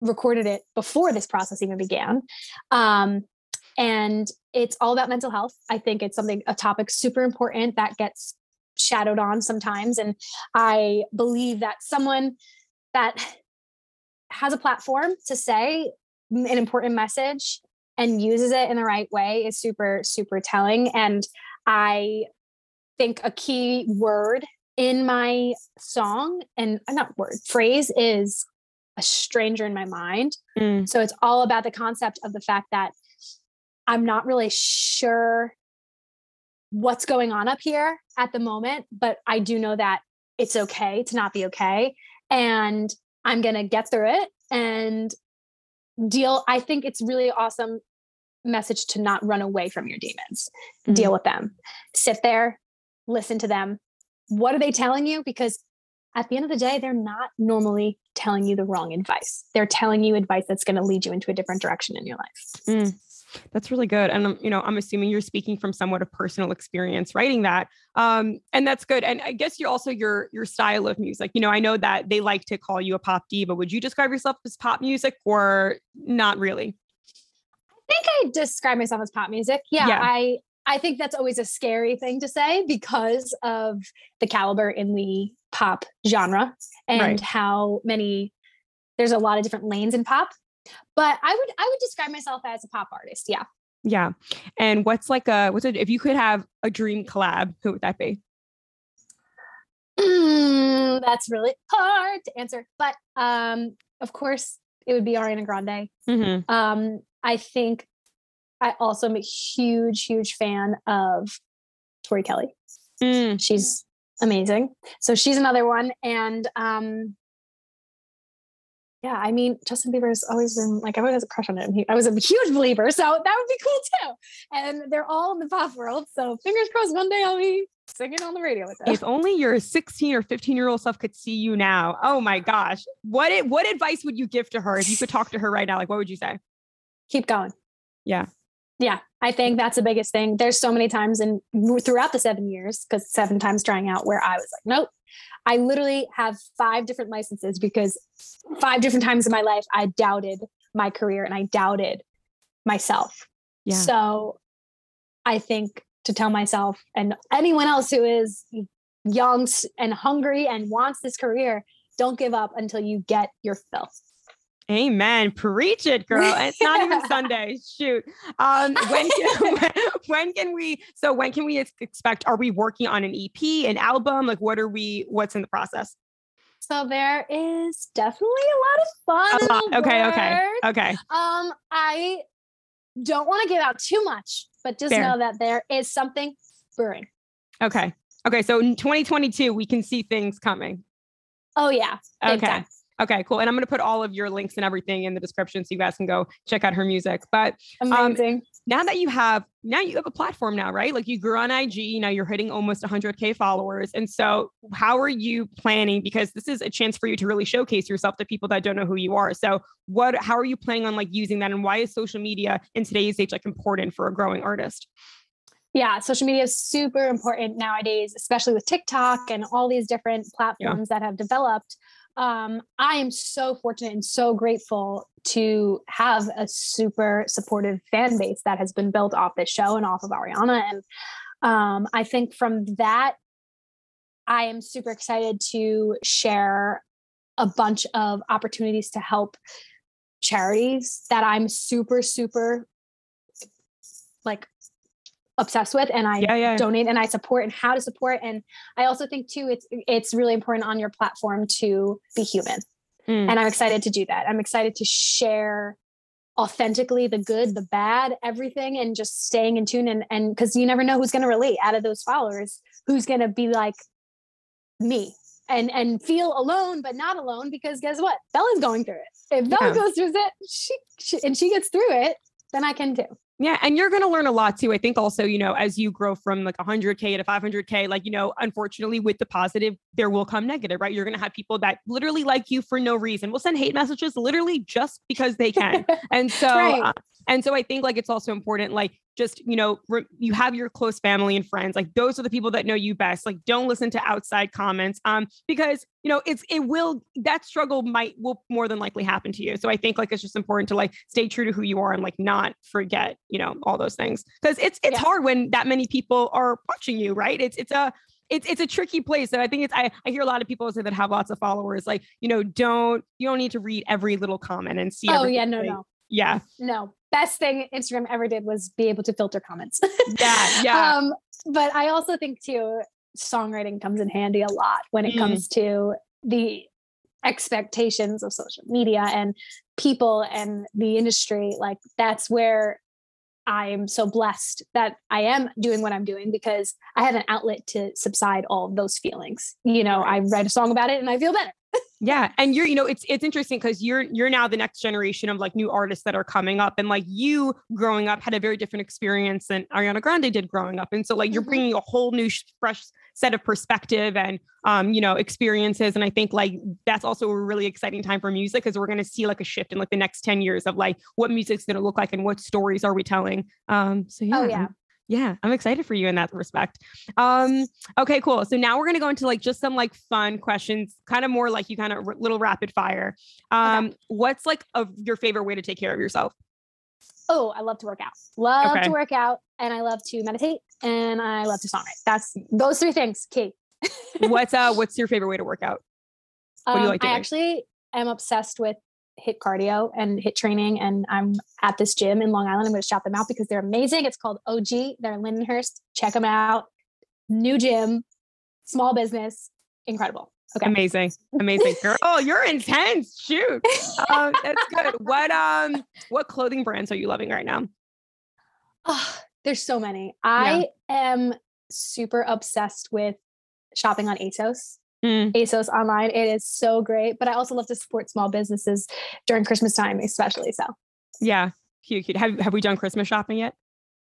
[0.00, 2.22] recorded it before this process even began.
[2.70, 3.22] Um
[3.76, 5.52] and it's all about mental health.
[5.68, 8.34] I think it's something a topic super important that gets
[8.76, 9.98] shadowed on sometimes.
[9.98, 10.16] And
[10.54, 12.36] i believe that someone
[12.92, 13.24] that
[14.30, 15.92] has a platform to say
[16.30, 17.60] an important message
[17.96, 20.88] and uses it in the right way is super super telling.
[20.94, 21.22] And
[21.66, 22.24] i
[22.98, 24.44] think a key word
[24.76, 28.46] in my song and uh, not word phrase is
[28.96, 30.36] a stranger in my mind.
[30.58, 30.88] Mm.
[30.88, 32.92] so it's all about the concept of the fact that
[33.86, 35.52] i'm not really sure
[36.70, 40.00] what's going on up here at the moment but i do know that
[40.38, 41.94] it's okay to not be okay.
[42.30, 42.92] And
[43.24, 45.12] i'm going to get through it and
[46.08, 47.80] deal i think it's really awesome
[48.44, 50.50] message to not run away from your demons.
[50.82, 50.94] Mm-hmm.
[50.94, 51.54] deal with them.
[51.94, 52.60] Sit there
[53.06, 53.78] listen to them.
[54.28, 55.22] What are they telling you?
[55.24, 55.62] Because
[56.16, 59.44] at the end of the day they're not normally telling you the wrong advice.
[59.52, 62.16] They're telling you advice that's going to lead you into a different direction in your
[62.16, 62.66] life.
[62.68, 62.94] Mm.
[63.52, 64.10] That's really good.
[64.10, 67.68] And you know, I'm assuming you're speaking from somewhat of personal experience writing that.
[67.94, 69.04] Um, and that's good.
[69.04, 71.30] And I guess you also your your style of music.
[71.34, 73.54] You know, I know that they like to call you a pop diva.
[73.54, 76.76] Would you describe yourself as pop music or not really?
[77.70, 79.62] I think I describe myself as pop music.
[79.70, 80.00] Yeah, yeah.
[80.02, 83.82] I I think that's always a scary thing to say because of
[84.20, 86.54] the caliber in the pop genre
[86.88, 87.20] and right.
[87.20, 88.32] how many
[88.96, 90.30] there's a lot of different lanes in pop
[90.96, 93.26] but I would I would describe myself as a pop artist.
[93.28, 93.44] Yeah.
[93.82, 94.12] Yeah.
[94.58, 97.82] And what's like a what's it if you could have a dream collab, who would
[97.82, 98.20] that be?
[99.98, 102.66] Mm, that's really hard to answer.
[102.78, 105.88] But um, of course it would be Ariana Grande.
[106.08, 106.50] Mm-hmm.
[106.52, 107.86] Um, I think
[108.60, 111.28] I also am a huge, huge fan of
[112.02, 112.54] Tori Kelly.
[113.02, 113.40] Mm.
[113.40, 113.84] She's
[114.22, 114.74] amazing.
[115.00, 115.92] So she's another one.
[116.02, 117.16] And um,
[119.04, 121.74] yeah, I mean, Justin Bieber's always been like, everyone has a crush on him.
[121.74, 122.90] He, I was a huge believer.
[122.90, 124.14] So that would be cool too.
[124.50, 126.06] And they're all in the pop world.
[126.14, 128.94] So fingers crossed one day I'll be singing on the radio with them.
[128.94, 131.98] If only your 16 or 15 year old self could see you now.
[132.02, 132.82] Oh my gosh.
[133.02, 135.50] What, it, what advice would you give to her if you could talk to her
[135.50, 135.76] right now?
[135.76, 136.38] Like, what would you say?
[137.10, 137.52] Keep going.
[138.06, 138.24] Yeah.
[138.78, 138.98] Yeah.
[139.20, 140.36] I think that's the biggest thing.
[140.36, 141.40] There's so many times and
[141.82, 144.88] throughout the seven years, because seven times trying out where I was like, nope,
[145.46, 147.98] I literally have five different licenses because
[148.60, 150.40] five different times in my life I doubted
[150.74, 152.02] my career and I doubted
[152.66, 153.26] myself.
[153.64, 153.76] Yeah.
[153.76, 154.38] So
[155.24, 158.44] I think to tell myself and anyone else who is
[159.04, 159.46] young
[159.78, 161.64] and hungry and wants this career,
[161.96, 163.88] don't give up until you get your fill.
[164.70, 165.30] Amen.
[165.30, 166.32] Preach it, girl.
[166.38, 167.58] it's not even Sunday.
[167.64, 168.04] Shoot.
[168.38, 169.70] Um, when can,
[170.06, 170.82] when can we?
[170.94, 172.24] So when can we expect?
[172.26, 174.26] Are we working on an EP, an album?
[174.26, 175.04] Like, what are we?
[175.08, 175.94] What's in the process?
[176.60, 179.48] So there is definitely a lot of fun.
[179.48, 179.84] Lot.
[179.84, 180.06] Okay.
[180.06, 180.50] Okay.
[180.64, 180.90] Okay.
[181.10, 182.22] Um, I
[183.02, 185.02] don't want to give out too much, but just Fair.
[185.02, 186.34] know that there is something
[186.74, 187.06] brewing.
[187.62, 187.92] Okay.
[188.26, 188.40] Okay.
[188.40, 190.84] So in 2022, we can see things coming.
[191.54, 191.98] Oh yeah.
[192.24, 192.38] okay.
[192.38, 192.64] Time.
[193.00, 193.40] Okay, cool.
[193.40, 195.68] And I'm going to put all of your links and everything in the description so
[195.70, 197.22] you guys can go check out her music.
[197.32, 198.34] But amazing.
[198.34, 200.94] Um, now that you have now you have a platform now, right?
[200.94, 203.90] Like you grew on IG, now you're hitting almost 100k followers.
[203.94, 207.44] And so, how are you planning because this is a chance for you to really
[207.44, 209.34] showcase yourself to people that don't know who you are.
[209.34, 212.60] So, what how are you planning on like using that and why is social media
[212.74, 214.86] in today's age like important for a growing artist?
[215.72, 220.88] Yeah, social media is super important nowadays, especially with TikTok and all these different platforms
[220.88, 220.98] yeah.
[221.00, 221.76] that have developed
[222.16, 228.42] um, I am so fortunate and so grateful to have a super supportive fan base
[228.44, 230.62] that has been built off this show and off of Ariana.
[230.70, 230.82] And
[231.42, 233.16] um, I think from that,
[234.26, 236.82] I am super excited to share
[237.36, 239.36] a bunch of opportunities to help
[240.20, 242.66] charities that I'm super, super
[244.24, 244.46] like
[245.38, 246.56] obsessed with and I yeah, yeah.
[246.56, 248.20] donate and I support and how to support.
[248.22, 248.42] And
[248.76, 252.60] I also think too, it's it's really important on your platform to be human.
[253.08, 253.30] Mm.
[253.30, 254.28] And I'm excited to do that.
[254.28, 255.76] I'm excited to share
[256.38, 260.66] authentically the good, the bad, everything, and just staying in tune and and because you
[260.66, 263.74] never know who's gonna relate out of those followers, who's gonna be like
[264.80, 265.14] me
[265.48, 269.48] and and feel alone but not alone because guess what bella's going through it if
[269.48, 269.74] bella yeah.
[269.74, 272.16] goes through it she, she and she gets through it
[272.52, 273.04] then i can too
[273.38, 273.58] yeah.
[273.62, 274.72] And you're going to learn a lot too.
[274.72, 278.10] I think also, you know, as you grow from like 100K to 500K, like, you
[278.10, 280.92] know, unfortunately with the positive, there will come negative, right?
[280.92, 283.74] You're going to have people that literally like you for no reason will send hate
[283.74, 285.84] messages literally just because they can.
[286.12, 286.82] and so, right.
[286.82, 286.92] uh,
[287.26, 290.54] and so I think like it's also important, like just, you know, re- you have
[290.54, 293.26] your close family and friends, like those are the people that know you best.
[293.26, 295.00] Like don't listen to outside comments.
[295.04, 299.32] Um, because, you know, it's, it will, that struggle might, will more than likely happen
[299.32, 299.56] to you.
[299.56, 301.92] So I think like it's just important to like stay true to who you are
[301.92, 304.24] and like not forget, you know, all those things.
[304.44, 305.04] Cause it's, it's yeah.
[305.04, 307.40] hard when that many people are watching you, right?
[307.40, 307.92] It's, it's a,
[308.30, 309.34] it's it's a tricky place.
[309.34, 311.30] And I think it's I, I hear a lot of people say that have lots
[311.30, 314.92] of followers, like, you know, don't you don't need to read every little comment and
[314.92, 315.08] see.
[315.10, 315.84] Oh yeah, no, no.
[316.08, 316.40] Yeah.
[316.58, 319.80] No best thing Instagram ever did was be able to filter comments.
[320.18, 320.96] yeah, yeah.
[320.96, 321.14] Um,
[321.46, 322.80] but I also think too,
[323.16, 325.18] songwriting comes in handy a lot when it mm.
[325.18, 326.64] comes to the
[327.24, 329.36] expectations of social media and
[329.76, 331.54] people and the industry.
[331.58, 332.80] Like that's where
[333.46, 337.66] I'm so blessed that I am doing what I'm doing because I have an outlet
[337.68, 339.54] to subside all of those feelings.
[339.64, 341.52] You know, I write a song about it and I feel better
[342.00, 345.28] yeah and you're you know it's it's interesting because you're you're now the next generation
[345.28, 348.40] of like new artists that are coming up and like you growing up had a
[348.40, 351.50] very different experience than ariana grande did growing up and so like you're mm-hmm.
[351.50, 352.28] bringing a whole new
[352.60, 352.82] fresh
[353.14, 356.54] set of perspective and um you know experiences and i think like
[356.84, 359.44] that's also a really exciting time for music because we're going to see like a
[359.44, 362.12] shift in like the next 10 years of like what music's going to look like
[362.12, 364.66] and what stories are we telling um so yeah, oh, yeah
[365.08, 365.36] yeah.
[365.42, 366.78] I'm excited for you in that respect.
[367.16, 367.66] Um
[367.98, 368.44] okay cool.
[368.44, 371.30] So now we're going to go into like just some like fun questions kind of
[371.30, 373.14] more like you kind of r- little rapid fire.
[373.50, 373.96] Um okay.
[374.08, 376.32] what's like a, your favorite way to take care of yourself?
[377.28, 378.12] Oh i love to work out.
[378.36, 378.84] Love okay.
[378.84, 382.78] to work out and i love to meditate and i love to songwrite that's those
[382.78, 383.52] three things key.
[384.20, 385.82] What's uh what's your favorite way to work out?
[386.64, 387.12] What do you um, like doing?
[387.12, 388.76] i actually am obsessed with
[389.20, 390.80] HIIT cardio and HIIT training.
[390.80, 392.66] And I'm at this gym in Long Island.
[392.66, 394.04] I'm going to shout them out because they're amazing.
[394.04, 394.68] It's called OG.
[394.98, 395.80] They're in Lindenhurst.
[395.94, 396.66] Check them out.
[397.28, 398.04] New gym,
[398.64, 399.50] small business,
[399.86, 400.30] incredible.
[400.56, 400.66] Okay.
[400.66, 401.12] Amazing.
[401.40, 401.74] Amazing.
[401.82, 403.18] Girl, oh, you're intense.
[403.20, 403.64] Shoot.
[404.08, 404.94] Um, that's good.
[404.98, 407.66] What um what clothing brands are you loving right now?
[408.84, 410.14] Oh, there's so many.
[410.22, 411.14] I yeah.
[411.16, 411.34] am
[411.70, 413.16] super obsessed with
[413.74, 414.78] shopping on ASOS.
[415.04, 415.32] Mm.
[415.32, 416.10] ASOS online.
[416.10, 417.18] It is so great.
[417.18, 418.88] But I also love to support small businesses
[419.26, 420.52] during Christmas time, especially.
[420.52, 420.64] So
[421.20, 421.50] yeah,
[421.86, 422.16] cute, cute.
[422.16, 423.54] Have have we done Christmas shopping yet?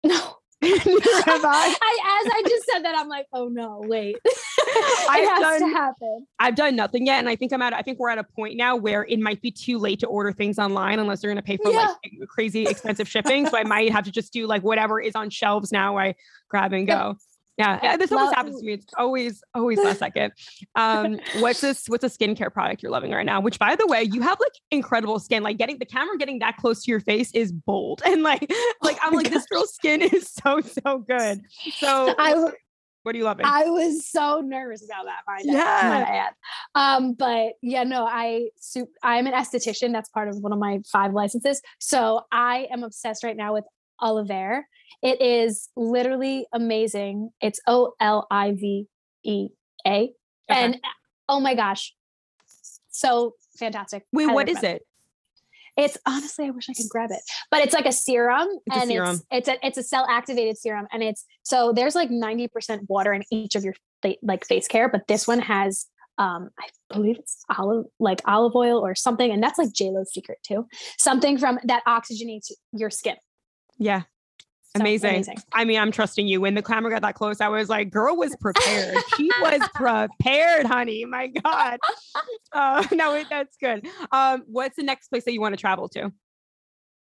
[0.05, 0.15] No.
[0.63, 1.77] have I?
[1.83, 2.21] I?
[2.25, 4.17] As I just said that, I'm like, oh no, wait.
[4.25, 6.27] it has done, to happen.
[6.39, 7.73] I've done nothing yet, and I think I'm at.
[7.73, 10.31] I think we're at a point now where it might be too late to order
[10.31, 11.89] things online unless they're going to pay for yeah.
[11.89, 13.49] like crazy expensive shipping.
[13.49, 15.99] So I might have to just do like whatever is on shelves now.
[15.99, 16.15] I
[16.49, 17.17] grab and go.
[17.63, 18.73] Yeah, yeah this always happens to me.
[18.75, 20.33] It's always, always last second.
[20.75, 21.89] Um, what's this?
[21.89, 23.41] What's a skincare product you're loving right now?
[23.41, 25.43] Which, by the way, you have like incredible skin.
[25.43, 28.51] Like getting the camera getting that close to your face is bold, and like,
[28.83, 31.43] like I'm oh like this girl's skin is so so good.
[31.79, 32.51] So I,
[33.03, 33.47] what are you loving?
[33.47, 35.21] I was so nervous about that.
[35.27, 36.31] My yeah.
[36.75, 38.49] My um, but yeah, no, I
[39.03, 39.93] I'm an esthetician.
[39.93, 41.61] That's part of one of my five licenses.
[41.79, 43.65] So I am obsessed right now with
[44.03, 44.31] Olive
[45.03, 47.31] it is literally amazing.
[47.41, 48.87] It's O L I V
[49.25, 49.49] E
[49.87, 50.13] A.
[50.49, 50.79] And
[51.29, 51.95] oh my gosh,
[52.91, 54.05] so fantastic.
[54.13, 54.83] Wait, what is it?
[55.77, 58.85] It's honestly, I wish I could grab it, but it's like a serum, it's and
[58.85, 59.21] a serum.
[59.31, 62.89] it's it's a it's a cell activated serum, and it's so there's like ninety percent
[62.89, 63.75] water in each of your
[64.23, 65.87] like face care, but this one has
[66.19, 70.13] um I believe it's olive like olive oil or something, and that's like J Lo's
[70.13, 70.67] secret too,
[70.99, 73.17] something from that oxygenates your skin.
[73.79, 74.03] Yeah,
[74.75, 75.11] so amazing.
[75.11, 75.37] amazing.
[75.53, 76.41] I mean, I'm trusting you.
[76.41, 78.97] When the camera got that close, I was like, girl was prepared.
[79.17, 81.05] she was prepared, honey.
[81.05, 81.79] My God.
[82.55, 83.87] Uh, no, that's good.
[84.11, 86.13] Um, what's the next place that you want to travel to?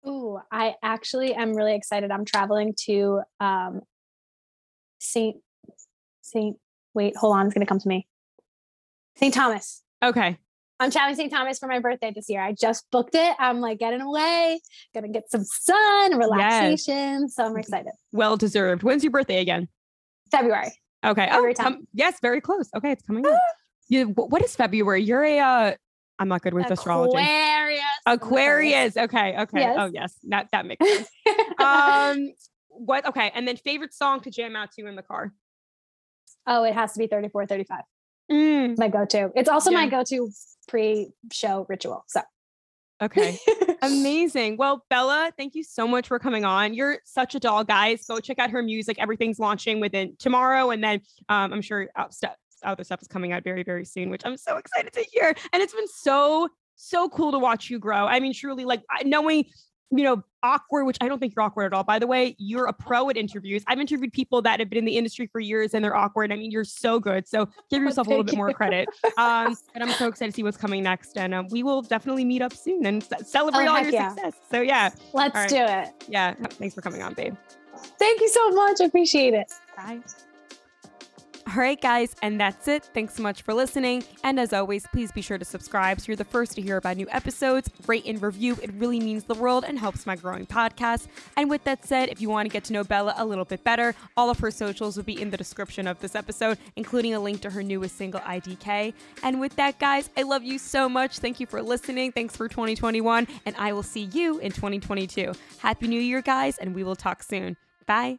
[0.04, 2.10] Ooh, I actually am really excited.
[2.10, 3.82] I'm traveling to um
[4.98, 5.36] Saint
[6.22, 6.56] Saint
[6.92, 8.08] wait, hold on, it's gonna come to me.
[9.14, 9.32] St.
[9.32, 9.84] Thomas.
[10.02, 10.38] Okay.
[10.80, 11.32] I'm traveling St.
[11.32, 12.40] Thomas for my birthday this year.
[12.40, 13.34] I just booked it.
[13.38, 14.60] I'm like getting away,
[14.94, 17.22] gonna get some sun, and relaxation.
[17.22, 17.34] Yes.
[17.34, 17.92] So I'm excited.
[18.12, 18.82] Well deserved.
[18.82, 19.68] When's your birthday again?
[20.30, 20.72] February.
[21.04, 21.24] Okay.
[21.24, 22.68] Every oh, come, yes, very close.
[22.76, 23.38] Okay, it's coming up.
[23.88, 25.02] You, what is February?
[25.02, 25.38] You're a.
[25.38, 25.74] Uh,
[26.20, 26.80] I'm not good with Aquarius.
[26.80, 27.18] astrology.
[27.18, 27.82] Aquarius.
[28.06, 28.96] Aquarius.
[28.96, 29.38] Okay.
[29.38, 29.60] Okay.
[29.60, 29.76] Yes.
[29.78, 31.08] Oh yes, that that makes sense.
[31.58, 32.32] um,
[32.68, 33.06] what?
[33.06, 35.32] Okay, and then favorite song to jam out to in the car.
[36.46, 37.80] Oh, it has to be 34, 35.
[38.30, 38.78] Mm.
[38.78, 39.30] My go-to.
[39.36, 39.78] It's also yeah.
[39.78, 40.30] my go-to
[40.68, 42.04] pre-show ritual.
[42.06, 42.20] So
[43.00, 43.38] Okay.
[43.82, 44.56] Amazing.
[44.56, 46.74] Well, Bella, thank you so much for coming on.
[46.74, 48.04] You're such a doll, guys.
[48.06, 48.98] Go check out her music.
[48.98, 50.70] Everything's launching within tomorrow.
[50.70, 51.88] And then um, I'm sure
[52.64, 55.34] other stuff is coming out very, very soon, which I'm so excited to hear.
[55.52, 58.06] And it's been so, so cool to watch you grow.
[58.06, 59.44] I mean, truly, like knowing
[59.90, 61.84] you know, awkward, which I don't think you're awkward at all.
[61.84, 63.64] By the way, you're a pro at interviews.
[63.66, 66.32] I've interviewed people that have been in the industry for years and they're awkward.
[66.32, 67.26] I mean, you're so good.
[67.26, 68.88] So give yourself a little bit more credit.
[69.16, 71.16] Um, and I'm so excited to see what's coming next.
[71.16, 74.10] And um, we will definitely meet up soon and celebrate oh, all your yeah.
[74.10, 74.34] success.
[74.48, 74.90] So yeah.
[75.12, 75.48] Let's right.
[75.48, 76.04] do it.
[76.08, 76.34] Yeah.
[76.34, 77.34] Thanks for coming on, babe.
[77.98, 78.80] Thank you so much.
[78.80, 79.52] I appreciate it.
[79.76, 80.00] Bye.
[81.48, 82.84] All right, guys, and that's it.
[82.92, 84.04] Thanks so much for listening.
[84.22, 86.98] And as always, please be sure to subscribe so you're the first to hear about
[86.98, 87.70] new episodes.
[87.86, 91.06] Rate and review, it really means the world and helps my growing podcast.
[91.38, 93.64] And with that said, if you want to get to know Bella a little bit
[93.64, 97.20] better, all of her socials will be in the description of this episode, including a
[97.20, 98.92] link to her newest single, IDK.
[99.22, 101.18] And with that, guys, I love you so much.
[101.18, 102.12] Thank you for listening.
[102.12, 105.32] Thanks for 2021, and I will see you in 2022.
[105.60, 107.56] Happy New Year, guys, and we will talk soon.
[107.86, 108.18] Bye.